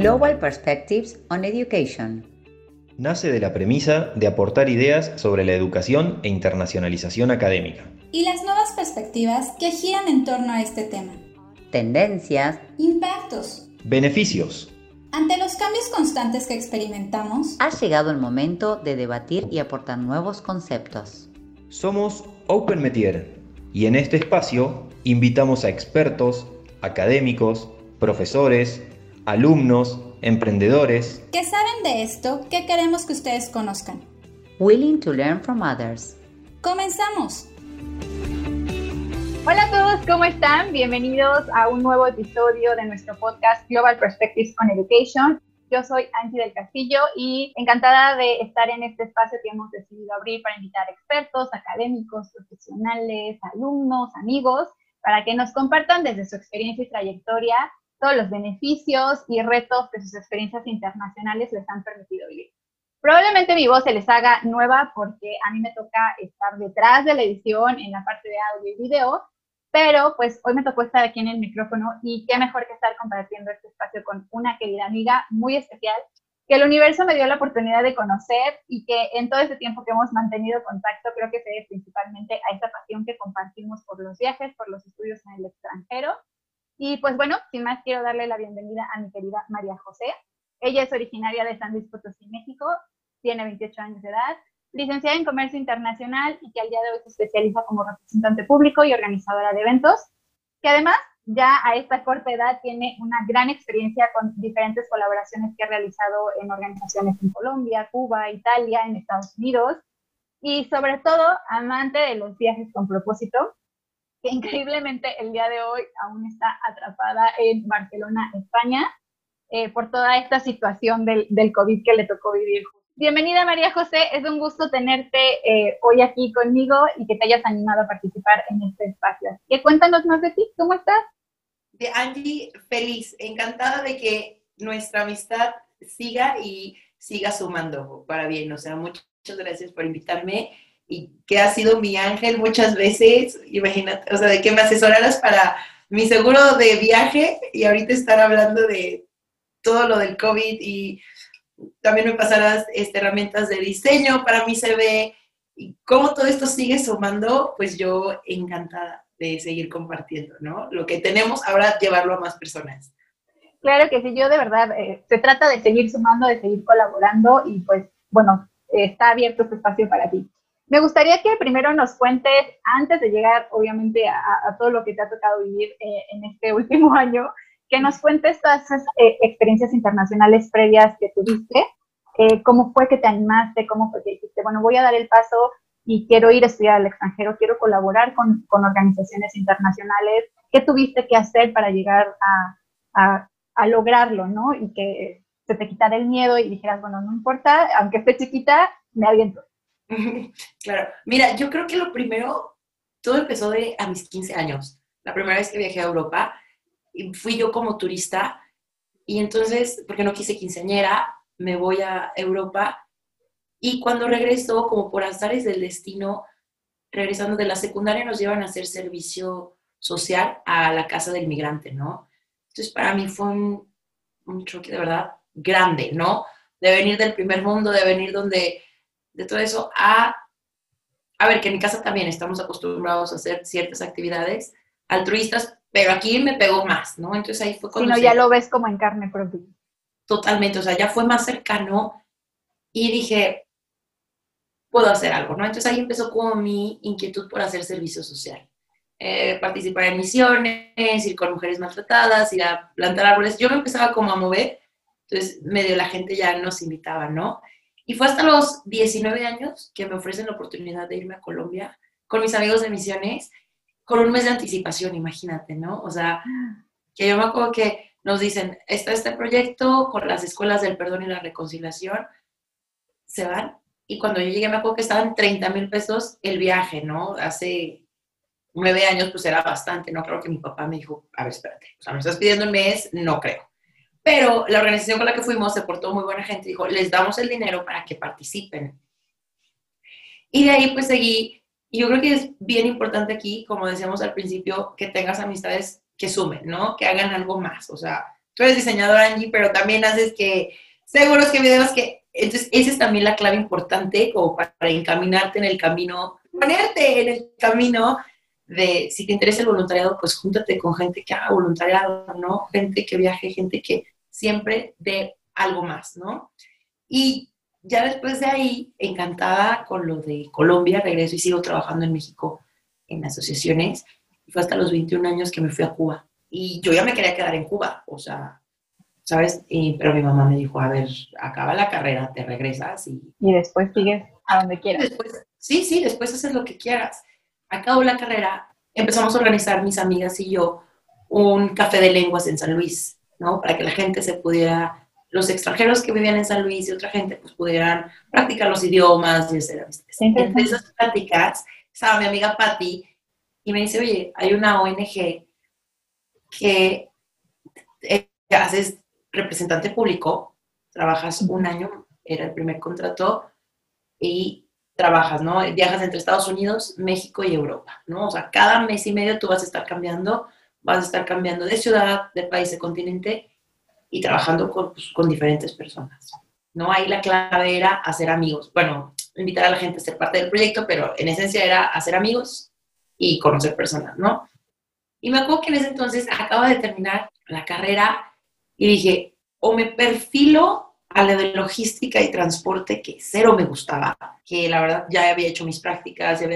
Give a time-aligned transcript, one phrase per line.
[0.00, 2.24] Global Perspectives on Education.
[2.96, 7.84] Nace de la premisa de aportar ideas sobre la educación e internacionalización académica.
[8.10, 11.12] Y las nuevas perspectivas que giran en torno a este tema.
[11.70, 12.58] Tendencias.
[12.78, 13.68] Impactos.
[13.84, 14.72] Beneficios.
[15.12, 20.40] Ante los cambios constantes que experimentamos, ha llegado el momento de debatir y aportar nuevos
[20.40, 21.28] conceptos.
[21.68, 23.38] Somos Open Metier
[23.74, 26.46] y en este espacio invitamos a expertos,
[26.80, 28.82] académicos, profesores,
[29.26, 34.00] alumnos, emprendedores que saben de esto que queremos que ustedes conozcan.
[34.58, 36.16] Willing to learn from others.
[36.60, 37.48] Comenzamos.
[39.46, 40.72] Hola a todos, ¿cómo están?
[40.72, 45.40] Bienvenidos a un nuevo episodio de nuestro podcast Global Perspectives on Education.
[45.70, 50.12] Yo soy Angie del Castillo y encantada de estar en este espacio que hemos decidido
[50.14, 54.68] abrir para invitar expertos, académicos, profesionales, alumnos, amigos,
[55.02, 57.56] para que nos compartan desde su experiencia y trayectoria
[58.00, 62.50] todos los beneficios y retos que sus experiencias internacionales les han permitido vivir.
[63.00, 67.14] Probablemente mi voz se les haga nueva porque a mí me toca estar detrás de
[67.14, 69.22] la edición en la parte de audio y video,
[69.70, 72.96] pero pues hoy me tocó estar aquí en el micrófono y qué mejor que estar
[72.96, 75.96] compartiendo este espacio con una querida amiga muy especial
[76.50, 79.84] que el universo me dio la oportunidad de conocer y que en todo este tiempo
[79.84, 84.02] que hemos mantenido contacto creo que se debe principalmente a esta pasión que compartimos por
[84.02, 86.12] los viajes, por los estudios en el extranjero.
[86.82, 90.06] Y pues bueno, sin más quiero darle la bienvenida a mi querida María José.
[90.60, 92.64] Ella es originaria de San Luis Potosí, México,
[93.20, 94.38] tiene 28 años de edad,
[94.72, 98.82] licenciada en Comercio Internacional y que al día de hoy se especializa como representante público
[98.82, 100.00] y organizadora de eventos,
[100.62, 100.94] que además
[101.26, 106.30] ya a esta corta edad tiene una gran experiencia con diferentes colaboraciones que ha realizado
[106.40, 109.76] en organizaciones en Colombia, Cuba, Italia, en Estados Unidos
[110.40, 113.54] y sobre todo amante de los viajes con propósito,
[114.22, 118.90] que increíblemente el día de hoy aún está atrapada en Barcelona, España,
[119.50, 122.62] eh, por toda esta situación del, del COVID que le tocó vivir
[123.00, 127.40] Bienvenida María José, es un gusto tenerte eh, hoy aquí conmigo y que te hayas
[127.46, 129.40] animado a participar en este espacio.
[129.48, 130.46] ¿Qué cuéntanos más de ti?
[130.54, 131.02] ¿Cómo estás?
[131.72, 138.52] De Angie, feliz, encantada de que nuestra amistad siga y siga sumando para bien.
[138.52, 140.50] O sea, muchas gracias por invitarme
[140.90, 143.40] y que has sido mi ángel muchas veces.
[143.46, 145.56] Imagínate, o sea, de que me asesoraras para
[145.88, 149.06] mi seguro de viaje y ahorita estar hablando de
[149.62, 151.00] todo lo del COVID y
[151.80, 155.14] también me pasarás este, herramientas de diseño para mi CV
[155.54, 160.68] y cómo todo esto sigue sumando, pues yo encantada de seguir compartiendo, ¿no?
[160.72, 162.92] Lo que tenemos ahora, llevarlo a más personas.
[163.60, 167.42] Claro que sí, yo de verdad, eh, se trata de seguir sumando, de seguir colaborando
[167.46, 170.28] y pues, bueno, está abierto este espacio para ti.
[170.70, 172.32] Me gustaría que primero nos cuentes,
[172.62, 176.52] antes de llegar obviamente a, todo lo que te ha tocado vivir eh, en este
[176.54, 177.28] último año,
[177.68, 181.66] que nos cuentes todas esas eh, experiencias internacionales previas que tuviste,
[182.18, 185.08] eh, cómo fue que te animaste, cómo fue que dijiste, bueno, voy a dar el
[185.08, 185.36] paso
[185.84, 191.16] y quiero ir a estudiar al extranjero, quiero colaborar con, organizaciones internacionales, ¿qué tuviste que
[191.16, 192.58] hacer para llegar a,
[192.94, 194.54] a, a, lograrlo, ¿no?
[194.54, 198.70] Y que se te quitara el miedo y dijeras, bueno, no importa, aunque esté chiquita,
[198.92, 199.40] me aviento.
[200.62, 202.56] Claro, mira, yo creo que lo primero,
[203.00, 206.34] todo empezó de a mis 15 años, la primera vez que viajé a Europa,
[207.14, 208.40] fui yo como turista
[209.06, 212.86] y entonces, porque no quise quinceañera, me voy a Europa
[213.58, 216.24] y cuando regreso, como por azares del destino,
[216.92, 221.72] regresando de la secundaria nos llevan a hacer servicio social a la casa del migrante,
[221.72, 222.08] ¿no?
[222.48, 223.72] Entonces para mí fue un,
[224.26, 226.26] un choque de verdad grande, ¿no?
[226.60, 228.62] De venir del primer mundo, de venir donde,
[229.12, 230.14] de todo eso, a,
[231.18, 234.54] a ver, que en mi casa también estamos acostumbrados a hacer ciertas actividades
[234.88, 237.14] altruistas, pero aquí me pegó más, ¿no?
[237.14, 237.94] Entonces ahí fue cuando...
[237.94, 239.40] Si no, ya lo ves como en carne propia.
[240.04, 242.02] Totalmente, o sea, ya fue más cercano
[242.72, 243.46] y dije,
[244.68, 245.44] puedo hacer algo, ¿no?
[245.44, 248.48] Entonces ahí empezó como mi inquietud por hacer servicio social.
[248.98, 253.38] Eh, participar en misiones, ir con mujeres maltratadas, ir a plantar árboles.
[253.38, 254.60] Yo me empezaba como a mover,
[255.08, 257.40] entonces medio la gente ya nos invitaba, ¿no?
[257.86, 261.78] Y fue hasta los 19 años que me ofrecen la oportunidad de irme a Colombia
[262.06, 263.30] con mis amigos de misiones
[263.84, 265.80] con un mes de anticipación, imagínate, ¿no?
[265.80, 266.22] O sea,
[266.94, 271.02] que yo me acuerdo que nos dicen, está este proyecto con las escuelas del perdón
[271.02, 272.06] y la reconciliación,
[273.04, 273.58] se van.
[273.88, 277.14] Y cuando yo llegué me acuerdo que estaban 30 mil pesos el viaje, ¿no?
[277.14, 277.82] Hace
[278.54, 281.66] nueve años pues era bastante, no creo que mi papá me dijo, a ver, espérate,
[281.78, 283.49] o sea, me estás pidiendo un mes, no creo.
[284.10, 287.16] Pero la organización con la que fuimos se portó muy buena gente, dijo, les damos
[287.18, 288.76] el dinero para que participen.
[290.32, 291.40] Y de ahí pues seguí
[291.70, 295.82] y yo creo que es bien importante aquí, como decíamos al principio, que tengas amistades
[295.96, 296.76] que sumen, ¿no?
[296.76, 297.70] Que hagan algo más.
[297.70, 298.04] O sea,
[298.34, 302.78] tú eres diseñadora, Angie, pero también haces que, seguros que videos que, entonces esa es
[302.78, 307.98] también la clave importante como para encaminarte en el camino, ponerte en el camino
[308.46, 312.48] de, si te interesa el voluntariado, pues júntate con gente que haga voluntariado, ¿no?
[312.52, 313.84] Gente que viaje, gente que
[314.20, 316.30] siempre dé algo más, ¿no?
[316.86, 317.32] Y
[317.62, 322.40] ya después de ahí, encantada con lo de Colombia, regreso y sigo trabajando en México
[322.86, 323.86] en asociaciones.
[324.26, 326.06] Y fue hasta los 21 años que me fui a Cuba.
[326.28, 328.42] Y yo ya me quería quedar en Cuba, o sea,
[329.04, 329.42] ¿sabes?
[329.78, 330.88] pero mi mamá me dijo, a ver,
[331.18, 333.14] acaba la carrera, te regresas y...
[333.18, 334.90] Y después sigues a donde quieras.
[335.38, 337.02] sí, sí, después haces lo que quieras.
[337.48, 340.62] Acabo la carrera, empezamos a organizar mis amigas y yo
[341.08, 343.40] un café de lenguas en San Luis, ¿no?
[343.40, 346.90] Para que la gente se pudiera, los extranjeros que vivían en San Luis y otra
[346.90, 349.68] gente, pues pudieran practicar los idiomas y hacer
[350.00, 352.84] Entre esas prácticas estaba mi amiga Patti
[353.44, 355.26] y me dice, oye, hay una ONG
[356.30, 356.90] que
[358.30, 358.78] haces
[359.12, 360.36] representante público,
[360.72, 363.30] trabajas un año, era el primer contrato,
[363.98, 365.40] y trabajas, ¿no?
[365.52, 368.06] Viajas entre Estados Unidos, México y Europa, ¿no?
[368.06, 370.28] O sea, cada mes y medio tú vas a estar cambiando,
[370.62, 373.30] vas a estar cambiando de ciudad, de país, de continente
[373.90, 376.10] y trabajando con, pues, con diferentes personas,
[376.54, 376.70] ¿no?
[376.70, 378.50] Ahí la clave era hacer amigos.
[378.54, 381.94] Bueno, invitar a la gente a ser parte del proyecto, pero en esencia era hacer
[381.94, 382.52] amigos
[382.96, 384.28] y conocer personas, ¿no?
[385.00, 388.12] Y me acuerdo que en ese entonces acaba de terminar la carrera
[388.56, 393.96] y dije, o me perfilo a la de logística y transporte, que cero me gustaba,
[394.24, 396.28] que la verdad ya había hecho mis prácticas, ya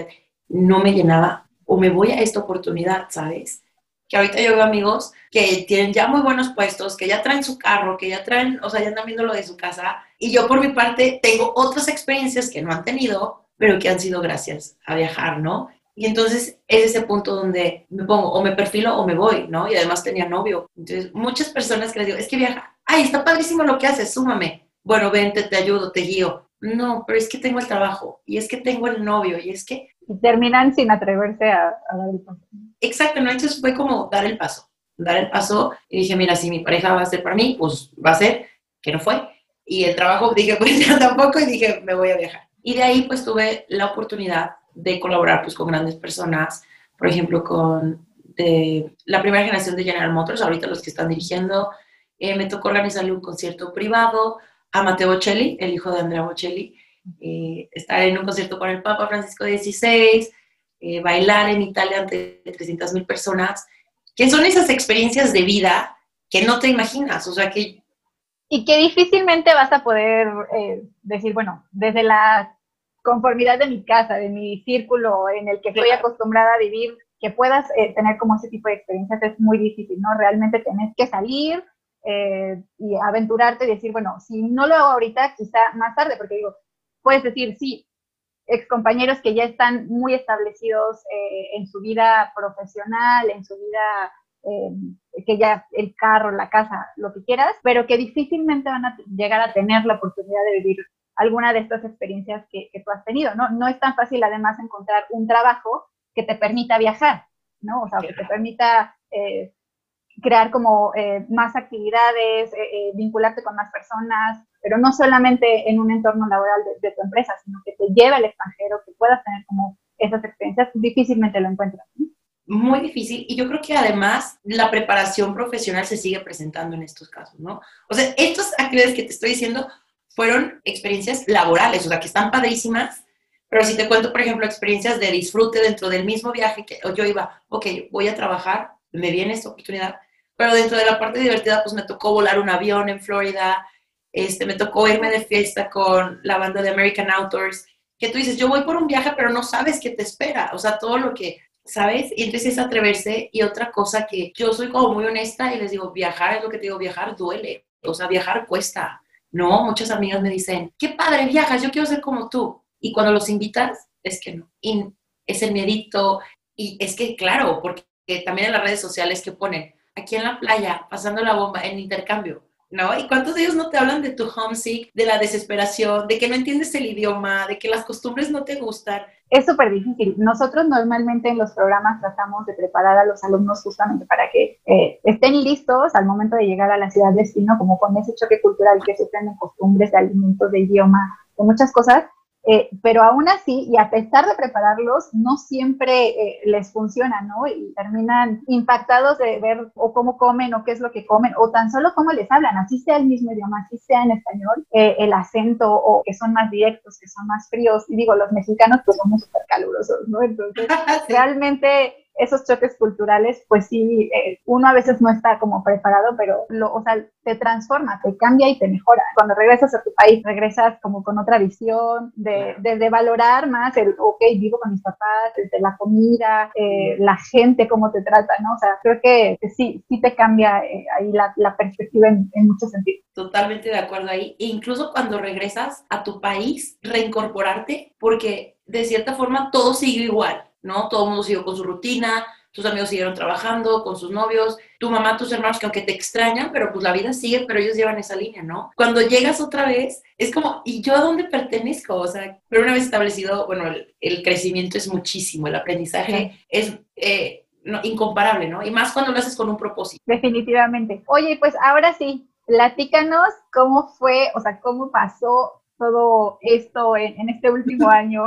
[0.49, 3.64] no me llenaba, o me voy a esta oportunidad, ¿sabes?
[4.09, 7.59] Que ahorita yo veo amigos que tienen ya muy buenos puestos, que ya traen su
[7.59, 10.47] carro, que ya traen, o sea, ya andan viendo lo de su casa, y yo
[10.47, 14.77] por mi parte tengo otras experiencias que no han tenido, pero que han sido gracias
[14.87, 15.71] a viajar, ¿no?
[15.97, 19.71] Y entonces es ese punto donde me pongo, o me perfilo o me voy, ¿no?
[19.71, 20.69] Y además tenía novio.
[20.77, 24.12] Entonces, muchas personas que les digo, es que viaja, ay, está padrísimo lo que haces,
[24.12, 24.69] súmame.
[24.83, 26.49] Bueno, vente, te ayudo, te guío.
[26.61, 29.65] No, pero es que tengo el trabajo, y es que tengo el novio, y es
[29.65, 29.89] que...
[30.06, 32.41] Y terminan sin atreverse a, dar el paso.
[32.81, 33.31] Exacto, ¿no?
[33.61, 37.03] Fue como dar el paso, dar el paso, y dije, mira, si mi pareja va
[37.03, 38.47] a ser para mí, pues va a ser,
[38.81, 39.29] que no fue.
[39.65, 42.49] Y el trabajo, dije, pues ya tampoco, y dije, me voy a viajar.
[42.62, 46.62] Y de ahí, pues tuve la oportunidad de colaborar pues, con grandes personas,
[46.99, 48.05] por ejemplo, con
[48.37, 51.70] de la primera generación de General Motors, ahorita los que están dirigiendo.
[52.19, 54.38] Eh, me tocó organizarle un concierto privado
[54.73, 56.77] a Matteo Bocelli, el hijo de Andrea Bocelli,
[57.20, 60.29] eh, estar en un concierto con el Papa Francisco XVI,
[60.85, 63.67] eh, bailar en Italia ante 300.000 personas,
[64.15, 65.97] que son esas experiencias de vida
[66.31, 67.83] que no te imaginas, o sea que...
[68.49, 70.29] Y que difícilmente vas a poder
[71.03, 72.57] decir, bueno, desde la
[73.03, 77.31] conformidad de mi casa, de mi círculo en el que estoy acostumbrada a vivir, que
[77.31, 80.09] puedas eh, tener como ese tipo de experiencias es muy difícil, ¿no?
[80.19, 81.63] Realmente tenés que salir
[82.05, 86.37] eh, y aventurarte y decir, bueno, si no lo hago ahorita, quizá más tarde, porque
[86.37, 86.55] digo,
[87.03, 87.87] puedes decir, sí,
[88.46, 94.12] excompañeros que ya están muy establecidos eh, en su vida profesional, en su vida
[95.26, 99.41] que ya el carro, la casa, lo que quieras, pero que difícilmente van a llegar
[99.41, 100.76] a tener la oportunidad de vivir
[101.17, 103.50] alguna de estas experiencias que, tú has tenido, ¿no?
[103.50, 107.26] No es tan fácil además encontrar un trabajo que te permita viajar,
[107.61, 107.82] ¿no?
[107.82, 109.55] O sea, que te permita eh,
[110.25, 115.93] crear como eh, más actividades, eh, vincularte con más personas, pero no solamente en un
[115.93, 119.79] entorno laboral de, tu empresa, sino que te lleve al extranjero, que puedas tener como
[119.99, 121.87] esas experiencias, difícilmente lo encuentras.
[122.47, 127.09] Muy difícil y yo creo que además la preparación profesional se sigue presentando en estos
[127.09, 127.61] casos, ¿no?
[127.89, 129.69] O sea, estas actividades que te estoy diciendo
[130.09, 133.05] fueron experiencias laborales, o sea, que están padrísimas,
[133.49, 137.05] pero si te cuento, por ejemplo, experiencias de disfrute dentro del mismo viaje, que yo
[137.05, 139.97] iba, ok, voy a trabajar, me viene esta oportunidad,
[140.36, 143.67] pero dentro de la parte divertida, pues me tocó volar un avión en Florida,
[144.12, 147.67] este, me tocó irme de fiesta con la banda de American Outdoors,
[147.98, 150.58] que tú dices, yo voy por un viaje, pero no sabes qué te espera, o
[150.58, 152.12] sea, todo lo que, ¿sabes?
[152.17, 155.70] Y entonces es atreverse y otra cosa que yo soy como muy honesta y les
[155.70, 159.00] digo, viajar es lo que te digo, viajar duele, o sea, viajar cuesta,
[159.34, 162.62] no, muchas amigas me dicen, qué padre viajas, yo quiero ser como tú.
[162.81, 164.48] Y cuando los invitas, es que no.
[164.60, 164.84] Y
[165.26, 166.20] es el miedito.
[166.55, 167.82] Y es que, claro, porque
[168.24, 171.79] también en las redes sociales que ponen, aquí en la playa, pasando la bomba, en
[171.79, 172.43] intercambio.
[172.70, 172.98] ¿no?
[172.98, 176.29] ¿Y cuántos de ellos no te hablan de tu homesick, de la desesperación, de que
[176.29, 179.03] no entiendes el idioma, de que las costumbres no te gustan?
[179.31, 180.15] Es súper difícil.
[180.19, 185.01] Nosotros normalmente en los programas tratamos de preparar a los alumnos justamente para que eh,
[185.05, 188.81] estén listos al momento de llegar a la ciudad destino, como con ese choque cultural
[188.84, 190.98] que se en costumbres, de alimentos, de idioma,
[191.39, 192.05] de muchas cosas,
[192.46, 197.46] eh, pero aún así, y a pesar de prepararlos, no siempre eh, les funciona, ¿no?
[197.46, 201.51] Y terminan impactados de ver o cómo comen o qué es lo que comen, o
[201.51, 204.94] tan solo cómo les hablan, así sea el mismo idioma, así sea en español, eh,
[204.98, 207.84] el acento o que son más directos, que son más fríos.
[207.89, 210.22] Y digo, los mexicanos pues somos súper calurosos, ¿no?
[210.22, 210.69] Entonces,
[211.08, 216.44] realmente esos choques culturales, pues sí, eh, uno a veces no está como preparado, pero
[216.49, 219.03] lo, o sea, te transforma, te cambia y te mejora.
[219.15, 223.94] Cuando regresas a tu país, regresas como con otra visión de, de, valorar más el,
[223.99, 228.55] ok, vivo con mis papás, desde la comida, eh, la gente, cómo te trata, ¿no?
[228.55, 232.47] O sea, creo que, sí, sí te cambia eh, ahí la, la perspectiva en, en,
[232.47, 233.05] muchos sentidos.
[233.15, 234.37] Totalmente de acuerdo ahí.
[234.39, 240.44] E incluso cuando regresas a tu país, reincorporarte, porque de cierta forma todo sigue igual
[240.65, 240.89] ¿no?
[240.89, 244.89] Todo el mundo siguió con su rutina, tus amigos siguieron trabajando con sus novios, tu
[244.89, 247.99] mamá, tus hermanos, que aunque te extrañan, pero pues la vida sigue, pero ellos llevan
[247.99, 248.71] esa línea, ¿no?
[248.77, 251.97] Cuando llegas otra vez, es como, ¿y yo a dónde pertenezco?
[251.97, 253.65] O sea, pero una vez establecido, bueno,
[254.01, 256.79] el, crecimiento es muchísimo, el aprendizaje es...
[256.97, 257.41] Eh,
[257.83, 258.63] incomparable, ¿no?
[258.63, 260.03] Y más cuando lo haces con un propósito.
[260.05, 261.03] Definitivamente.
[261.06, 267.31] Oye, pues ahora sí, platícanos cómo fue, o sea, cómo pasó todo esto en, en
[267.31, 268.23] este último año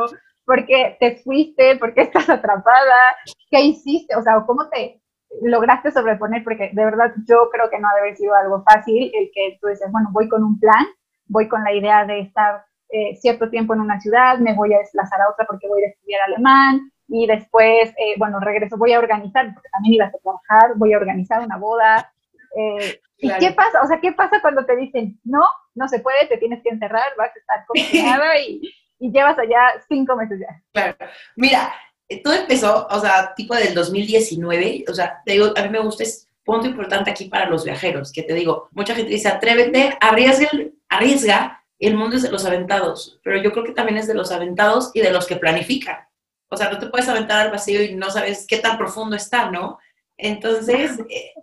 [0.47, 1.75] ¿Por qué te fuiste?
[1.75, 3.17] ¿Por qué estás atrapada?
[3.51, 4.15] ¿Qué hiciste?
[4.15, 5.01] O sea, ¿cómo te
[5.41, 6.41] lograste sobreponer?
[6.41, 9.67] Porque de verdad yo creo que no debe haber sido algo fácil el que tú
[9.67, 10.85] dices, bueno, voy con un plan,
[11.25, 14.77] voy con la idea de estar eh, cierto tiempo en una ciudad, me voy a
[14.77, 18.99] desplazar a otra porque voy a estudiar alemán y después, eh, bueno, regreso, voy a
[18.99, 22.13] organizar, porque también ibas a trabajar, voy a organizar una boda.
[22.55, 23.81] Eh, ¿Y qué pasa?
[23.83, 25.41] O sea, ¿qué pasa cuando te dicen, no,
[25.75, 28.61] no se puede, te tienes que encerrar, vas a estar confinada y,
[28.99, 30.61] y llevas allá cinco meses ya.
[30.73, 30.97] Claro.
[31.35, 31.73] Mira,
[32.23, 36.03] todo empezó, o sea, tipo del 2019, o sea, te digo, a mí me gusta,
[36.03, 40.49] es punto importante aquí para los viajeros, que te digo, mucha gente dice, atrévete, arriesga,
[40.87, 44.31] arriesga, el mundo es de los aventados, pero yo creo que también es de los
[44.31, 45.97] aventados y de los que planifican.
[46.49, 49.51] O sea, no te puedes aventar al vacío y no sabes qué tan profundo está,
[49.51, 49.77] ¿no?
[50.15, 51.33] Entonces, eh,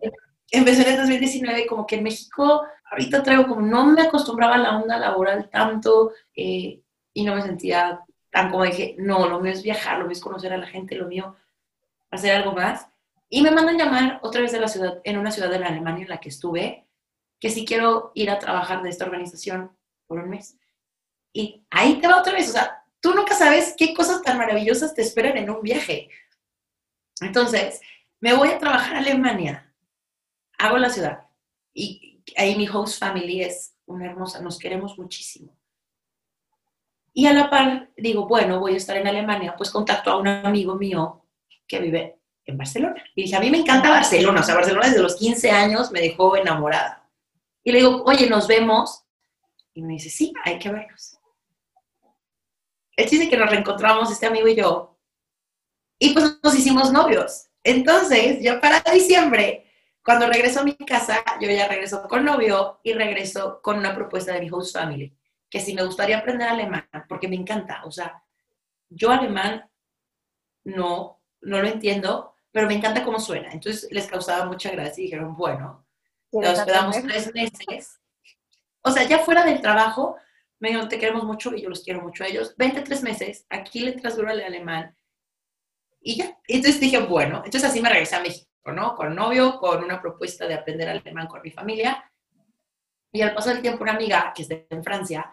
[0.51, 4.59] empecé en el 2019 como que en México, ahorita traigo como, no me acostumbraba a
[4.59, 6.81] la onda laboral tanto, eh,
[7.15, 10.21] y no me sentía tan como dije, no, lo mío es viajar, lo mío es
[10.21, 11.37] conocer a la gente, lo mío
[12.11, 12.89] hacer algo más.
[13.29, 16.03] Y me mandan llamar otra vez de la ciudad, en una ciudad de la Alemania
[16.03, 16.85] en la que estuve,
[17.39, 19.71] que si quiero ir a trabajar de esta organización
[20.07, 20.59] por un mes.
[21.33, 24.95] Y ahí te va otra vez, o sea, tú nunca sabes qué cosas tan maravillosas
[24.95, 26.09] te esperan en un viaje.
[27.21, 27.81] Entonces,
[28.19, 29.73] me voy a trabajar a Alemania,
[30.59, 31.25] hago la ciudad
[31.73, 35.57] y ahí mi host family es una hermosa, nos queremos muchísimo.
[37.17, 40.27] Y a la par digo, bueno, voy a estar en Alemania, pues contacto a un
[40.27, 41.25] amigo mío
[41.67, 43.03] que vive en Barcelona.
[43.15, 46.01] Y dije, a mí me encanta Barcelona, o sea, Barcelona desde los 15 años me
[46.01, 47.09] dejó enamorada.
[47.63, 49.05] Y le digo, oye, nos vemos.
[49.73, 51.17] Y me dice, sí, hay que vernos.
[52.97, 54.99] Él dice que nos reencontramos, este amigo y yo,
[55.99, 57.47] y pues nos hicimos novios.
[57.63, 59.71] Entonces, ya para diciembre,
[60.05, 64.33] cuando regreso a mi casa, yo ya regreso con novio y regreso con una propuesta
[64.33, 65.17] de mi host family
[65.55, 68.21] que si me gustaría aprender alemán, porque me encanta, o sea,
[68.89, 69.71] yo alemán
[70.65, 73.53] no, no lo entiendo, pero me encanta cómo suena.
[73.53, 75.87] Entonces les causaba mucha gracia y dijeron, bueno,
[76.33, 78.01] nos quedamos tres meses.
[78.83, 80.17] O sea, ya fuera del trabajo,
[80.59, 82.57] me dijeron, te queremos mucho y yo los quiero mucho a ellos.
[82.57, 84.97] Vente tres meses, aquí le trasduro el alemán.
[86.01, 86.37] Y ya.
[86.49, 88.97] Entonces dije, bueno, entonces así me regresé a México, ¿no?
[88.97, 92.11] Con novio, con una propuesta de aprender alemán con mi familia.
[93.13, 95.31] Y al paso del tiempo, una amiga que está en Francia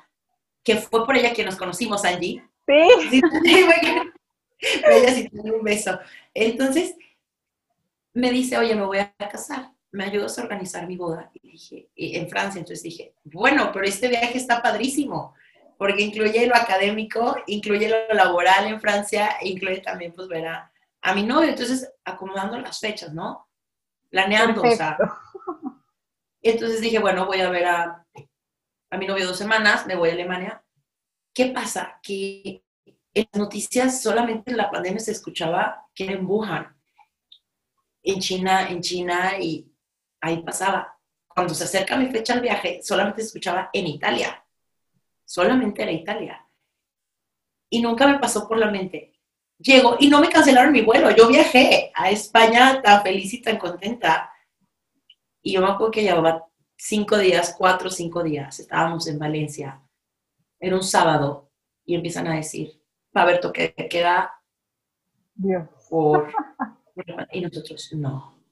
[0.63, 2.43] que fue por ella que nos conocimos, Angie.
[2.67, 3.21] Sí.
[4.59, 5.99] ella sí tiene un beso.
[6.33, 6.95] Entonces,
[8.13, 11.31] me dice, oye, me voy a casar, ¿me ayudas a organizar mi boda?
[11.33, 15.33] Y dije, en Francia, entonces dije, bueno, pero este viaje está padrísimo,
[15.77, 20.71] porque incluye lo académico, incluye lo laboral en Francia, e incluye también, pues, ver a,
[21.01, 21.49] a mi novio.
[21.49, 23.47] Entonces, acomodando las fechas, ¿no?
[24.09, 24.97] Planeando, o sea.
[26.43, 28.05] Entonces dije, bueno, voy a ver a,
[28.91, 30.63] a mi novio dos semanas, me voy a Alemania.
[31.33, 31.99] ¿Qué pasa?
[32.03, 32.61] Que
[33.13, 36.75] en noticias solamente en la pandemia se escuchaba que en Wuhan,
[38.03, 39.71] en China, en China, y
[40.19, 40.97] ahí pasaba.
[41.27, 44.43] Cuando se acerca mi fecha al viaje, solamente se escuchaba en Italia.
[45.23, 46.45] Solamente era Italia.
[47.69, 49.13] Y nunca me pasó por la mente.
[49.57, 51.11] Llego y no me cancelaron mi vuelo.
[51.11, 54.33] Yo viajé a España tan feliz y tan contenta.
[55.41, 56.50] Y yo me acuerdo que llevaba
[56.83, 59.79] cinco días, cuatro o cinco días, estábamos en Valencia,
[60.59, 61.51] era un sábado,
[61.85, 62.81] y empiezan a decir,
[63.15, 64.33] va a haber toque de queda
[65.89, 66.33] por...
[67.31, 68.43] y nosotros, no,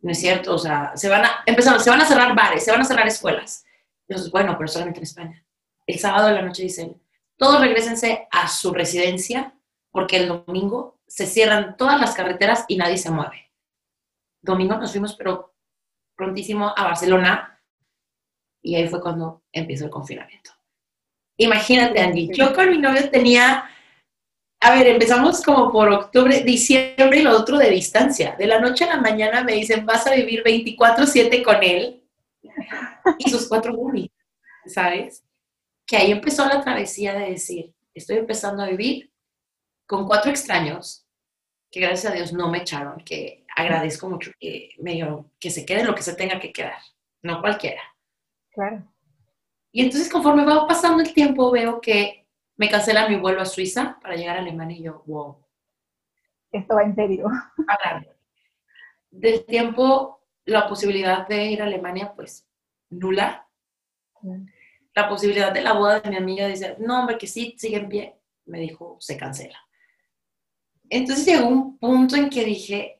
[0.00, 2.70] no es cierto, o sea, se van a, empezamos, se van a cerrar bares, se
[2.70, 3.64] van a cerrar escuelas.
[4.06, 5.46] Nosotros, bueno, pero solamente en España.
[5.86, 7.02] El sábado de la noche dicen,
[7.36, 9.58] todos regresense a su residencia
[9.90, 13.50] porque el domingo se cierran todas las carreteras y nadie se mueve.
[14.40, 15.53] Domingo nos fuimos, pero
[16.16, 17.60] prontísimo a Barcelona
[18.62, 20.50] y ahí fue cuando empezó el confinamiento.
[21.36, 23.68] Imagínate, Andy, yo con mi novio tenía,
[24.60, 28.36] a ver, empezamos como por octubre, diciembre y lo otro de distancia.
[28.38, 32.02] De la noche a la mañana me dicen, vas a vivir 24/7 con él
[33.18, 34.10] y sus cuatro boobies,
[34.66, 35.24] ¿sabes?
[35.86, 39.12] Que ahí empezó la travesía de decir, estoy empezando a vivir
[39.86, 41.06] con cuatro extraños
[41.70, 45.00] que gracias a Dios no me echaron, que agradezco mucho que me
[45.38, 46.78] que se quede lo que se tenga que quedar,
[47.22, 47.82] no cualquiera.
[48.50, 48.84] Claro.
[49.72, 52.24] Y entonces conforme va pasando el tiempo veo que
[52.56, 55.44] me cancelan mi vuelo a Suiza para llegar a Alemania y yo, wow.
[56.52, 57.26] Esto va en serio.
[59.10, 62.46] Del tiempo, la posibilidad de ir a Alemania, pues,
[62.90, 63.48] nula.
[64.94, 67.88] La posibilidad de la boda de mi amiga dice, no, hombre, que sí, sigue en
[67.88, 68.16] pie.
[68.46, 69.58] Me dijo, se cancela.
[70.88, 72.93] Entonces llegó un punto en que dije,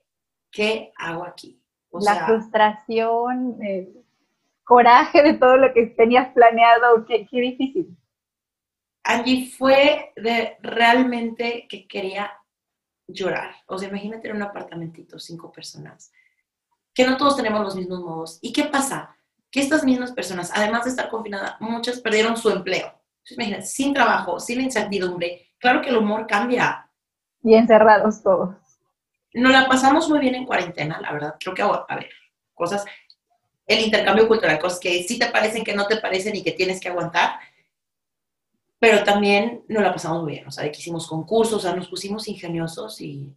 [0.55, 1.61] ¿qué hago aquí?
[2.01, 4.05] la frustración, el
[4.65, 7.97] coraje de todo lo que tenías planeado, qué, qué difícil.
[9.05, 12.33] Allí fue de realmente que quería
[13.07, 13.55] llorar.
[13.67, 16.11] O sea, imagínate en un apartamentito, cinco personas,
[16.95, 18.39] que no todos tenemos los mismos modos.
[18.41, 19.15] ¿Y qué pasa?
[19.51, 22.93] Que estas mismas personas, además de estar confinadas, muchas perdieron su empleo.
[23.31, 26.91] Imagínate, sin trabajo, sin incertidumbre, claro que el humor cambia.
[27.43, 28.64] Y encerrados todos.
[29.35, 31.35] Nos la pasamos muy bien en cuarentena, la verdad.
[31.41, 32.09] Creo que, a ver,
[32.55, 32.85] cosas,
[33.67, 36.81] el intercambio cultural, cosas que sí te parecen, que no te parecen y que tienes
[36.81, 37.41] que aguantar.
[38.79, 41.89] Pero también nos la pasamos muy bien, o sea, que hicimos concursos, o sea, nos
[41.89, 43.35] pusimos ingeniosos y...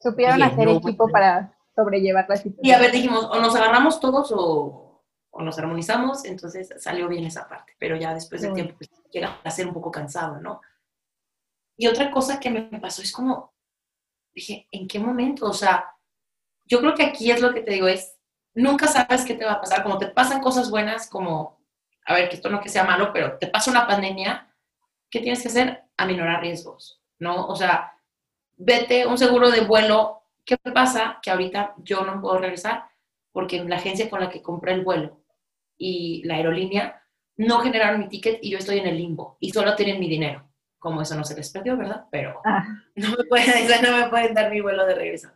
[0.00, 2.66] Supieron hacer equipo para sobrellevar la situación.
[2.66, 7.24] Y a ver, dijimos, o nos agarramos todos o, o nos armonizamos, entonces salió bien
[7.24, 10.60] esa parte, pero ya después del tiempo pues, llega a ser un poco cansado, ¿no?
[11.76, 13.52] Y otra cosa que me pasó es como,
[14.38, 15.46] dije, ¿en qué momento?
[15.46, 15.86] O sea,
[16.64, 18.16] yo creo que aquí es lo que te digo, es,
[18.54, 21.60] nunca sabes qué te va a pasar, como te pasan cosas buenas, como,
[22.06, 24.52] a ver, que esto no que sea malo, pero te pasa una pandemia,
[25.10, 25.84] ¿qué tienes que hacer?
[25.96, 27.46] Aminorar riesgos, ¿no?
[27.46, 27.92] O sea,
[28.56, 31.18] vete un seguro de vuelo, ¿qué pasa?
[31.22, 32.88] Que ahorita yo no puedo regresar
[33.32, 35.20] porque la agencia con la que compré el vuelo
[35.76, 37.02] y la aerolínea
[37.36, 40.47] no generaron mi ticket y yo estoy en el limbo y solo tienen mi dinero
[40.78, 42.04] como eso no se les perdió, ¿verdad?
[42.10, 42.64] Pero ah.
[42.96, 45.28] no, me pueden, no me pueden dar mi vuelo de regreso.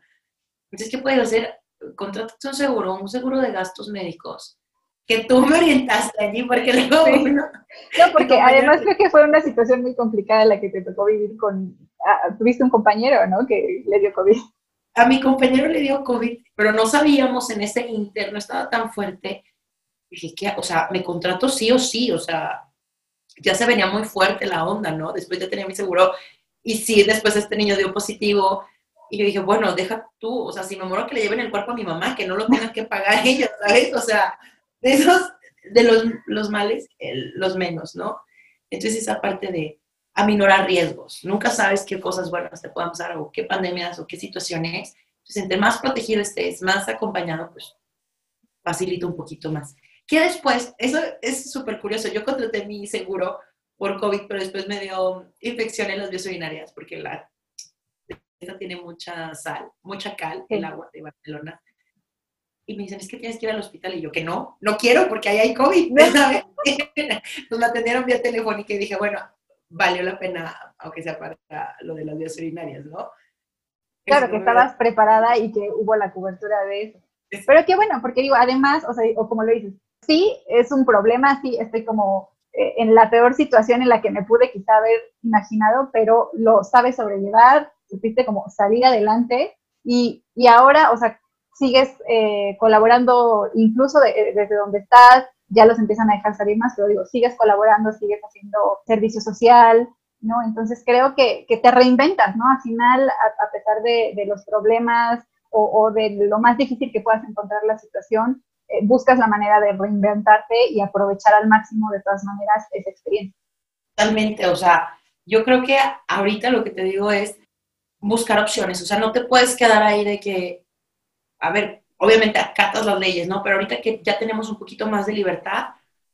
[0.70, 1.54] Entonces, ¿qué puedes hacer?
[1.96, 4.58] Contratate un seguro, un seguro de gastos médicos,
[5.06, 9.82] que tú me orientaste allí, porque luego No, porque además creo que fue una situación
[9.82, 11.76] muy complicada la que te tocó vivir con...
[12.06, 13.46] Ah, tuviste un compañero, ¿no?
[13.46, 14.36] Que le dio COVID.
[14.94, 19.44] A mi compañero le dio COVID, pero no sabíamos en ese interno, estaba tan fuerte.
[20.10, 20.52] Dije, ¿qué?
[20.56, 22.62] O sea, me contrato sí o sí, o sea,
[23.42, 25.12] ya se venía muy fuerte la onda, ¿no?
[25.12, 26.12] Después ya tenía mi seguro
[26.62, 28.64] y sí, después este niño dio positivo
[29.10, 31.50] y yo dije, bueno, deja tú, o sea, si me muero que le lleven el
[31.50, 33.94] cuerpo a mi mamá, que no lo tengan que pagar ellos, ¿sabes?
[33.94, 34.38] O sea,
[34.80, 35.32] de esos,
[35.70, 36.88] de los, los males,
[37.34, 38.20] los menos, ¿no?
[38.70, 39.80] Entonces esa parte de
[40.14, 44.16] aminorar riesgos, nunca sabes qué cosas buenas te puedan pasar o qué pandemias o qué
[44.16, 44.94] situaciones.
[45.18, 47.74] Entonces, entre más protegido estés, más acompañado, pues
[48.62, 49.74] facilita un poquito más.
[50.06, 53.38] Que después, eso es súper curioso, yo contraté mi seguro
[53.76, 57.30] por COVID, pero después me dio infección en las vías urinarias, porque la,
[58.42, 61.62] esta tiene mucha sal, mucha cal, el agua de Barcelona.
[62.66, 63.94] Y me dicen, es que tienes que ir al hospital.
[63.94, 65.98] Y yo, que no, no quiero porque ahí hay COVID.
[66.12, 66.44] ¿sabes?
[67.48, 69.20] pues me atendieron vía telefónica y dije, bueno,
[69.68, 71.36] valió la pena, aunque sea para
[71.80, 73.10] lo de las vías urinarias, ¿no?
[74.04, 76.98] Claro, que estabas preparada y que hubo la cobertura de eso.
[77.46, 79.72] Pero qué bueno, porque digo, además, o sea, o como lo dices,
[80.06, 84.10] sí, es un problema, sí, estoy como eh, en la peor situación en la que
[84.10, 90.46] me pude quizá haber imaginado, pero lo sabes sobrellevar, supiste como salir adelante y, y
[90.46, 91.20] ahora, o sea,
[91.54, 96.72] sigues eh, colaborando incluso eh, desde donde estás, ya los empiezan a dejar salir más,
[96.76, 99.88] pero digo, sigues colaborando, sigues haciendo servicio social,
[100.20, 100.42] ¿no?
[100.42, 102.44] Entonces creo que, que te reinventas, ¿no?
[102.50, 107.22] Al final, a, pesar de, de los problemas o, de lo más difícil que puedas
[107.24, 108.42] encontrar la situación,
[108.82, 113.38] buscas la manera de reinventarte y aprovechar al máximo de todas maneras esa experiencia.
[113.94, 115.76] Totalmente, o sea, yo creo que
[116.08, 117.38] ahorita lo que te digo es
[117.98, 120.64] buscar opciones, o sea, no te puedes quedar ahí de que,
[121.40, 123.42] a ver, obviamente acatas las leyes, ¿no?
[123.42, 125.68] Pero ahorita que ya tenemos un poquito más de libertad,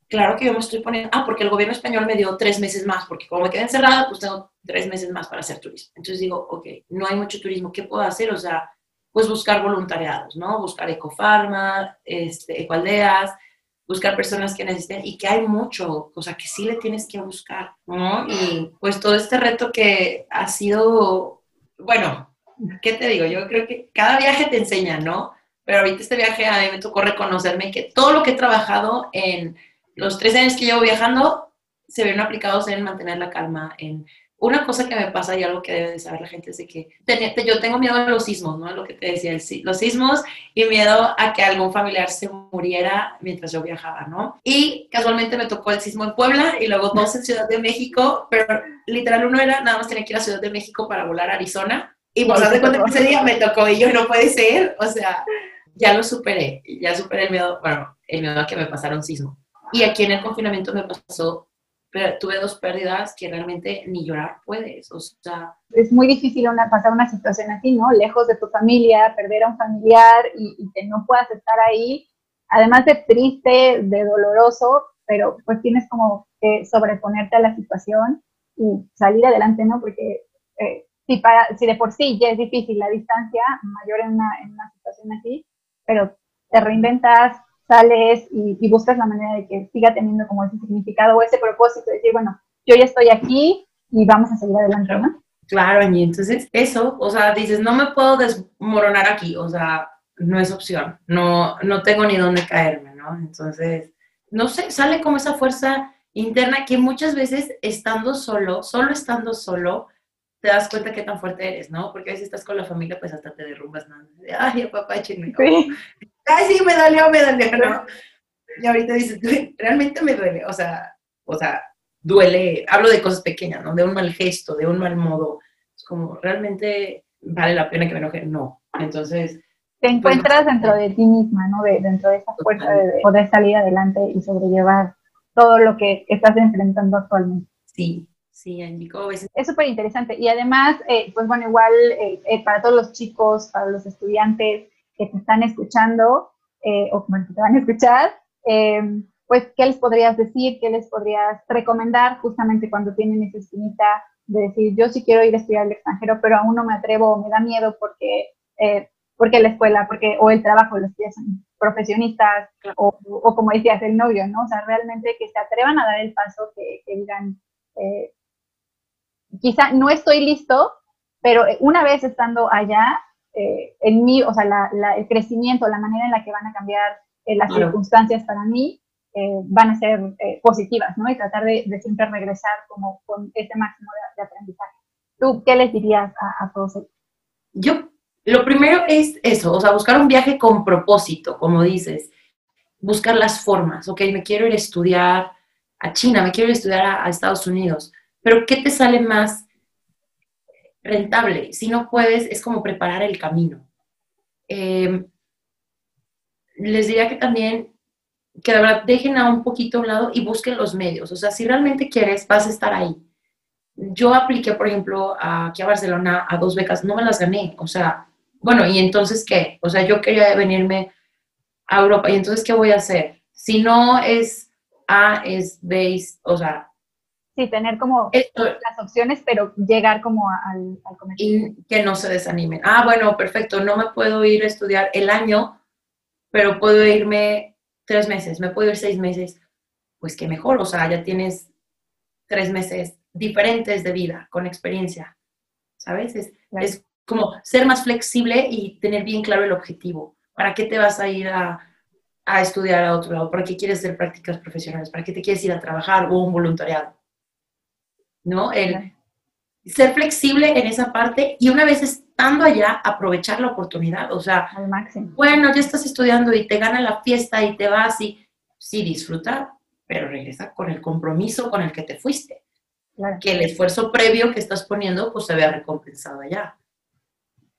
[0.09, 2.85] claro que yo me estoy poniendo, ah, porque el gobierno español me dio tres meses
[2.87, 5.93] más, porque como me quedé encerrada, pues tengo tres meses más para hacer turismo.
[5.95, 8.31] Entonces digo, ok, no hay mucho turismo, ¿qué puedo hacer?
[8.33, 8.71] O sea,
[9.19, 10.61] pues buscar voluntariados, ¿no?
[10.61, 13.33] Buscar ecofarma, este, ecoaldeas,
[13.85, 17.21] buscar personas que necesiten y que hay mucho, o sea, que sí le tienes que
[17.21, 18.29] buscar, ¿no?
[18.29, 21.43] Y pues todo este reto que ha sido,
[21.81, 22.33] bueno,
[22.81, 23.27] ¿qué te digo?
[23.27, 25.33] Yo creo que cada viaje te enseña, ¿no?
[25.65, 29.09] Pero ahorita este viaje a mí me tocó reconocerme que todo lo que he trabajado
[29.13, 29.57] en
[29.97, 31.53] los tres años que llevo viajando
[31.89, 34.07] se ven aplicados en mantener la calma, en
[34.41, 36.67] una cosa que me pasa y algo que debe de saber la gente es de
[36.67, 36.89] que
[37.45, 38.71] yo tengo miedo a los sismos, ¿no?
[38.71, 40.23] Lo que te decía, los sismos
[40.55, 44.41] y miedo a que algún familiar se muriera mientras yo viajaba, ¿no?
[44.45, 48.29] Y casualmente me tocó el sismo en Puebla y luego dos en Ciudad de México,
[48.31, 51.31] pero literal uno era, nada más tenía que ir a Ciudad de México para volar
[51.31, 51.97] a Arizona.
[52.15, 54.87] Y pues, de cuenta que ese día me tocó y yo no puede ser, o
[54.87, 55.25] sea,
[55.75, 59.03] ya lo superé, ya superé el miedo, bueno, el miedo a que me pasara un
[59.03, 59.37] sismo.
[59.73, 61.48] Y aquí en el confinamiento me pasó
[61.91, 65.55] pero tuve dos pérdidas que realmente ni llorar puedes, o sea...
[65.71, 67.91] Es muy difícil una, pasar una situación así, ¿no?
[67.93, 72.07] Lejos de tu familia, perder a un familiar y, que no puedas estar ahí,
[72.49, 78.23] además de triste, de doloroso, pero pues tienes como que sobreponerte a la situación
[78.57, 79.81] y salir adelante, ¿no?
[79.81, 80.23] Porque
[80.59, 84.31] eh, si, para, si de por sí ya es difícil la distancia mayor en una,
[84.43, 85.47] en una situación así,
[85.87, 86.15] pero
[86.51, 91.23] te reinventas, sales y, buscas la manera de que siga teniendo como ese significado o
[91.23, 95.23] ese propósito de decir, bueno, yo ya estoy aquí y vamos a seguir adelante, ¿no?
[95.47, 100.41] Claro, y entonces eso, o sea, dices, no me puedo desmoronar aquí, o sea, no
[100.41, 103.15] es opción, no, no tengo ni dónde caerme, ¿no?
[103.17, 103.93] Entonces,
[104.31, 109.89] no sé, sale como esa fuerza interna que muchas veces estando solo, solo estando solo,
[110.41, 111.93] te das cuenta qué tan fuerte eres, ¿no?
[111.93, 113.97] Porque a veces estás con la familia, pues hasta te derrumbas, ¿no?
[114.39, 115.33] Ay, papá, chingo.
[115.37, 115.71] Sí
[116.29, 117.87] ay, sí, me dolió, me dolió, ¿no?
[118.63, 119.21] Y ahorita dices,
[119.57, 121.63] realmente me duele, o sea, o sea,
[122.01, 123.75] duele, hablo de cosas pequeñas, ¿no?
[123.75, 125.41] De un mal gesto, de un mal modo,
[125.77, 128.63] es como, realmente vale la pena que me enoje, no.
[128.79, 129.41] Entonces...
[129.81, 131.63] Te pues, encuentras dentro de ti misma, ¿no?
[131.63, 134.95] De, dentro de esa fuerza de poder salir adelante y sobrellevar
[135.35, 137.49] todo lo que estás enfrentando actualmente.
[137.65, 139.29] Sí, sí, Nico, veces.
[139.35, 140.17] Es súper interesante.
[140.19, 144.69] Y además, eh, pues bueno, igual eh, eh, para todos los chicos, para los estudiantes,
[144.99, 146.31] que te están escuchando
[146.63, 148.11] eh, o que te van a escuchar,
[148.47, 148.83] eh,
[149.27, 150.59] pues, ¿qué les podrías decir?
[150.61, 155.35] ¿Qué les podrías recomendar justamente cuando tienen esa espinita de decir, yo sí quiero ir
[155.35, 158.91] a estudiar al extranjero, pero aún no me atrevo o me da miedo porque, eh,
[159.17, 163.97] porque la escuela, porque, o el trabajo, los son profesionistas, o, o, como decías, el
[163.97, 164.43] novio, ¿no?
[164.45, 167.41] O sea, realmente que se atrevan a dar el paso, que, que digan,
[169.41, 170.73] quizá no estoy listo,
[171.21, 173.01] pero una vez estando allá,
[173.39, 176.99] eh, en mí, o sea, el crecimiento, la manera en la que van a cambiar
[177.25, 178.83] eh, las circunstancias para mí,
[179.15, 180.01] eh, van a ser
[180.43, 181.09] positivas, ¿no?
[181.09, 184.73] Y tratar de, siempre regresar como con ese máximo de, aprendizaje.
[185.21, 186.89] ¿Tú qué les dirías a, todos ellos?
[187.53, 187.91] Yo,
[188.25, 192.11] lo primero es eso, o sea, buscar un viaje con propósito, como dices,
[192.81, 195.31] buscar las formas, ok, me quiero ir a estudiar
[195.79, 199.48] a China, me quiero ir a estudiar a Estados Unidos, pero ¿qué te sale más
[200.83, 201.53] rentable.
[201.53, 203.67] Si no puedes, es como preparar el camino.
[204.49, 205.07] Em,
[206.57, 207.75] les diría que también,
[208.43, 211.13] que de verdad dejen a un poquito a un lado y busquen los medios.
[211.13, 212.97] O sea, si realmente quieres, vas a estar ahí.
[213.75, 217.55] Yo apliqué, por ejemplo, aquí a Barcelona a dos becas, no me las gané.
[217.59, 218.09] O sea,
[218.41, 219.59] bueno, ¿y entonces qué?
[219.63, 220.93] O sea, yo quería venirme
[221.67, 223.23] a Europa, ¿y entonces qué voy a hacer?
[223.33, 224.51] Si no es
[224.87, 226.71] A, es B, o sea,
[227.39, 232.61] Sí, tener como las opciones, pero llegar como al, al Y que no se desanimen.
[232.65, 235.63] Ah, bueno, perfecto, no me puedo ir a estudiar el año,
[236.33, 239.41] pero puedo irme tres meses, me puedo ir seis meses.
[240.01, 241.49] Pues qué mejor, o sea, ya tienes
[242.27, 245.17] tres meses diferentes de vida, con experiencia,
[245.77, 246.17] ¿sabes?
[246.17, 250.17] Es, es como ser más flexible y tener bien claro el objetivo.
[250.35, 251.61] ¿Para qué te vas a ir a,
[252.25, 253.31] a estudiar a otro lado?
[253.31, 254.91] ¿Para qué quieres hacer prácticas profesionales?
[254.91, 256.98] ¿Para qué te quieres ir a trabajar o un voluntariado?
[258.25, 258.53] ¿No?
[258.53, 258.95] El
[259.65, 264.49] ser flexible en esa parte y una vez estando allá, aprovechar la oportunidad, o sea,
[264.57, 265.13] al máximo.
[265.15, 268.27] Bueno, ya estás estudiando y te gana la fiesta y te vas y
[268.57, 269.55] sí disfruta,
[269.87, 272.43] pero regresa con el compromiso con el que te fuiste.
[273.21, 276.57] Que el esfuerzo previo que estás poniendo pues se vea recompensado allá.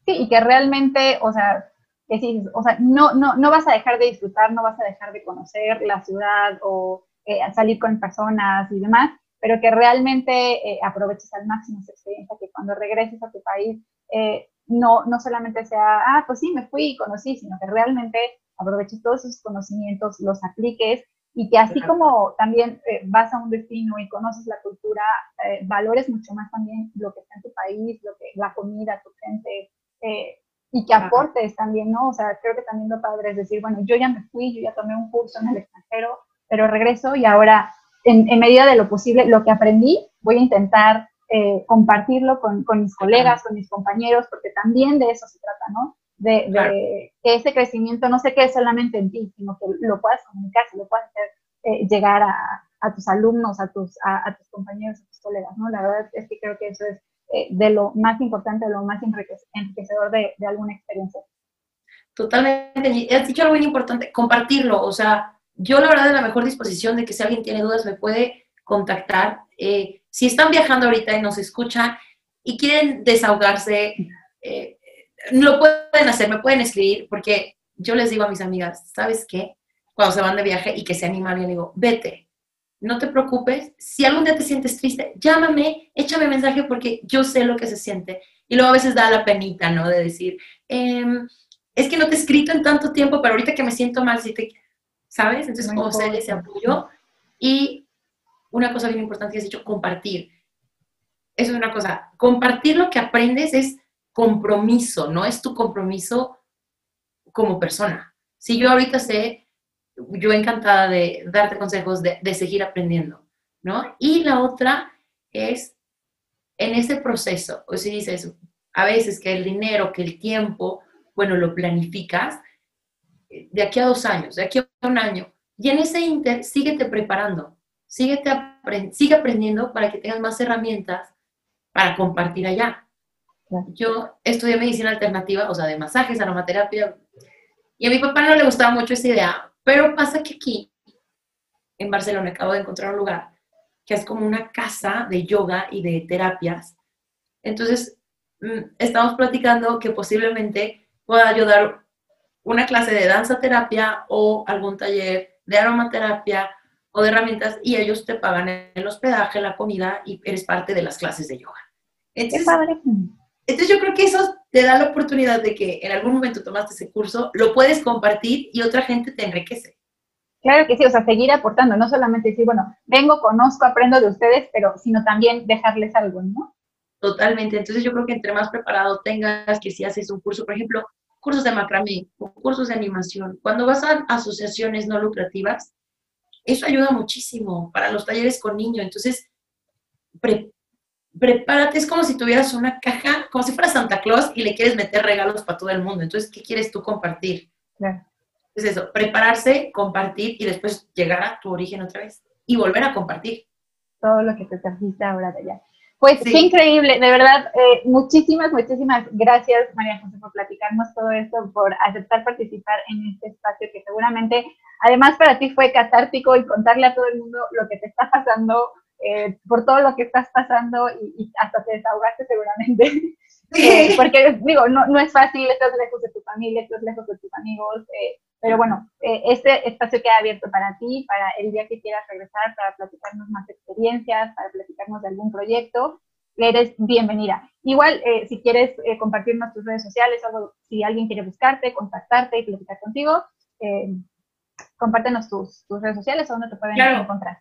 [0.06, 1.72] Sí, y que realmente, o sea,
[2.10, 5.14] que o sea, no, no, no vas a dejar de disfrutar, no vas a dejar
[5.14, 10.80] de conocer la ciudad o eh, salir con personas y demás, pero que realmente eh,
[10.84, 15.66] aproveches al máximo esa experiencia, que cuando regreses a tu país eh, no, no solamente
[15.66, 18.20] sea, ah, pues sí, me fui y conocí, sino que realmente
[18.58, 23.50] aproveches todos esos conocimientos, los apliques y que así como también eh, vas a un
[23.50, 25.02] destino y conoces la cultura,
[25.68, 29.12] valores mucho más también lo que está en tu país, lo que, la comida, tu
[29.22, 29.72] gente,
[30.72, 32.10] y que aportes también, ¿no?
[32.10, 34.62] O sea, creo que también lo padre es decir, bueno, yo ya me fui, yo
[34.62, 37.74] ya tomé un curso en el extranjero, pero regreso y ahora,
[38.04, 42.64] en, en medida de lo posible, lo que aprendí, voy a intentar eh, compartirlo con,
[42.64, 45.96] con, mis colegas, con mis compañeros, porque también de eso se trata, ¿no?
[46.18, 50.64] De, que ese crecimiento no se quede solamente en ti, sino que lo puedas comunicar,
[50.70, 51.24] se lo puedas hacer
[51.64, 52.36] eh, llegar a,
[52.82, 55.70] a, tus alumnos, a tus, a, tus compañeros, a tus colegas, ¿no?
[55.70, 57.00] La verdad es que creo que eso es
[57.32, 59.02] eh, de lo más importante, de lo más
[59.54, 61.22] enriquecedor de, de alguna experiencia.
[62.16, 63.16] Totalmente.
[63.16, 64.82] Has dicho algo muy importante, compartirlo.
[64.82, 67.86] O sea, yo la verdad de la mejor disposición de que si alguien tiene dudas
[67.86, 69.42] me puede contactar.
[69.58, 71.98] Eh, si están viajando ahorita y nos escuchan
[72.44, 73.96] y quieren desahogarse,
[74.42, 74.78] eh,
[75.32, 79.58] lo pueden hacer, me pueden escribir, porque yo les digo a mis amigas, ¿sabes qué?
[79.94, 82.30] Cuando se van de viaje y que se animan, yo digo, vete,
[82.80, 83.74] no te preocupes.
[83.78, 87.76] Si algún día te sientes triste, llámame, échame mensaje porque yo sé lo que se
[87.76, 88.22] siente.
[88.48, 89.90] Y luego a veces da la penita, ¿no?
[89.90, 90.38] De decir,
[90.70, 91.28] em,
[91.76, 94.22] es que no te he escrito en tanto tiempo, pero ahorita que me siento mal,
[94.22, 94.50] si te,
[95.10, 95.50] ¿sabes?
[95.50, 96.88] Entonces, como ser ese apoyo.
[97.38, 97.86] Y
[98.52, 100.32] una cosa bien importante que has dicho, compartir.
[101.36, 102.12] Eso es una cosa.
[102.16, 103.76] Compartir lo que aprendes es
[104.14, 106.38] compromiso, no es tu compromiso
[107.34, 108.16] como persona.
[108.38, 109.50] Si yo ahorita sé
[110.12, 113.26] yo encantada de darte consejos de, seguir aprendiendo,
[113.62, 113.96] ¿no?
[114.00, 114.92] Y la otra
[115.32, 115.76] es
[116.58, 118.34] en ese proceso, o si dices,
[118.74, 120.82] a veces que el dinero, que el tiempo,
[121.16, 122.40] bueno, lo planificas
[123.30, 126.86] de aquí a dos años, de aquí a un año, y en ese inter, síguete
[126.86, 128.32] preparando, síguete
[128.92, 131.14] sigue aprendiendo para que tengas más herramientas
[131.72, 132.88] para compartir allá.
[133.74, 136.96] Yo estudié medicina alternativa, o sea, de masajes, aromaterapia,
[137.78, 140.72] y a mi papá no le gustaba mucho esa idea, pero pasa que aquí,
[141.78, 143.32] en Barcelona, acabo de encontrar un lugar
[143.90, 146.78] que es como una casa de yoga y de terapias.
[147.42, 147.98] Entonces,
[148.40, 151.84] mm, estamos platicando que posiblemente pueda ayudar
[152.50, 156.50] una clase de danza terapia o algún taller de aromaterapia
[156.92, 160.82] o de herramientas y ellos te pagan el hospedaje, la comida y eres parte de
[160.82, 161.60] las clases de yoga.
[162.16, 162.48] Entonces,
[163.46, 166.74] entonces yo creo que eso te da la oportunidad de que en algún momento tomaste
[166.74, 169.78] ese curso, lo puedes compartir y otra gente te enriquece.
[170.42, 174.08] Claro que sí, o sea, seguir aportando, no solamente decir, bueno, vengo, conozco, aprendo de
[174.08, 176.56] ustedes, pero sino también dejarles algo, ¿no?
[177.00, 180.56] Totalmente, entonces yo creo que entre más preparado tengas, que si haces un curso, por
[180.56, 180.84] ejemplo,
[181.20, 185.74] cursos de macramé, cursos de animación, cuando vas a asociaciones no lucrativas,
[186.44, 189.28] eso ayuda muchísimo para los talleres con niños, entonces
[190.20, 190.52] pre
[191.18, 194.76] prepárate, es como si tuvieras una caja, como si fuera Santa Claus y le quieres
[194.76, 196.04] meter regalos para todo el mundo.
[196.04, 197.50] Entonces, ¿qué quieres tú compartir?
[198.56, 202.94] Es eso, prepararse, compartir y después llegar a tu origen otra vez y volver a
[202.94, 203.48] compartir.
[204.00, 205.62] Todo lo que te trajiste ahora de allá.
[206.00, 211.52] Pues qué increíble, de verdad, eh, muchísimas, muchísimas gracias María José por platicarnos todo esto,
[211.54, 214.46] por aceptar participar en este espacio que seguramente,
[214.82, 218.10] además para ti fue catártico y contarle a todo el mundo lo que te está
[218.10, 218.72] pasando,
[219.04, 223.16] eh, por todo lo que estás pasando y, hasta te desahogaste seguramente.
[223.58, 227.18] Eh, porque digo, no, no es fácil, estás lejos de tu familia, estás lejos de
[227.18, 231.82] tus amigos, eh, pero bueno, este espacio queda abierto para ti, para el día que
[231.82, 236.02] quieras regresar, para platicarnos más experiencias, para platicarnos de algún proyecto,
[236.38, 237.50] eres bienvenida.
[237.64, 242.80] Igual, si quieres compartirnos tus redes sociales, algo, si alguien quiere buscarte, contactarte y platicar
[242.80, 243.24] contigo,
[244.78, 247.40] compártenos tus, tus redes sociales o donde te pueden encontrar.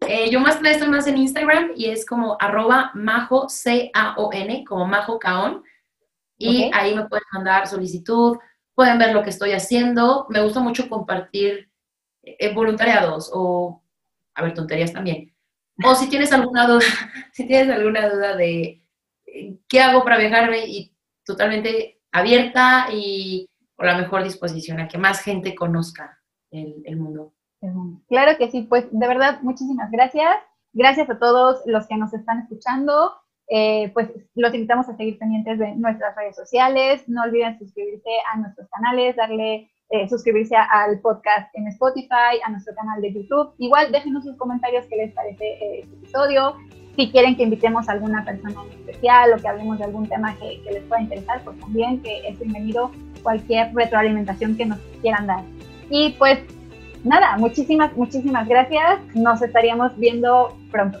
[0.00, 5.18] Eh, yo más estoy más en Instagram y es como arroba majo, C-A-O-N, como majo
[5.18, 5.62] caón.
[6.38, 8.36] Y ahí me pueden mandar solicitud,
[8.76, 10.26] pueden ver lo que estoy haciendo.
[10.28, 11.72] Me gusta mucho compartir
[12.22, 13.82] eh, voluntariados o,
[14.34, 15.34] a ver, tonterías también.
[15.84, 16.84] O si tienes alguna duda,
[17.32, 18.82] si tienes alguna duda de
[19.26, 24.98] eh, qué hago para viajarme y totalmente abierta y con la mejor disposición a que
[24.98, 27.34] más gente conozca el mundo.
[28.08, 30.36] Claro que sí, pues de verdad, muchísimas gracias.
[30.72, 33.14] Gracias a todos los que nos están escuchando.
[33.48, 37.08] Eh, pues los invitamos a seguir pendientes de nuestras redes sociales.
[37.08, 42.74] No olviden suscribirse a nuestros canales, darle, eh, suscribirse al podcast en Spotify, a nuestro
[42.74, 43.54] canal de YouTube.
[43.58, 46.56] Igual déjenos sus comentarios qué les parece eh, este episodio.
[46.96, 50.34] Si quieren que invitemos a alguna persona en especial o que hablemos de algún tema
[50.38, 52.90] que, les pueda interesar, pues también que es bienvenido
[53.22, 55.44] cualquier retroalimentación que nos quieran dar.
[55.90, 56.38] Y pues
[57.04, 58.98] nada, muchísimas, muchísimas gracias.
[59.14, 60.98] Nos estaríamos viendo pronto.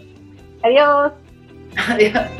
[0.62, 1.25] Adiós.
[1.98, 2.30] いや。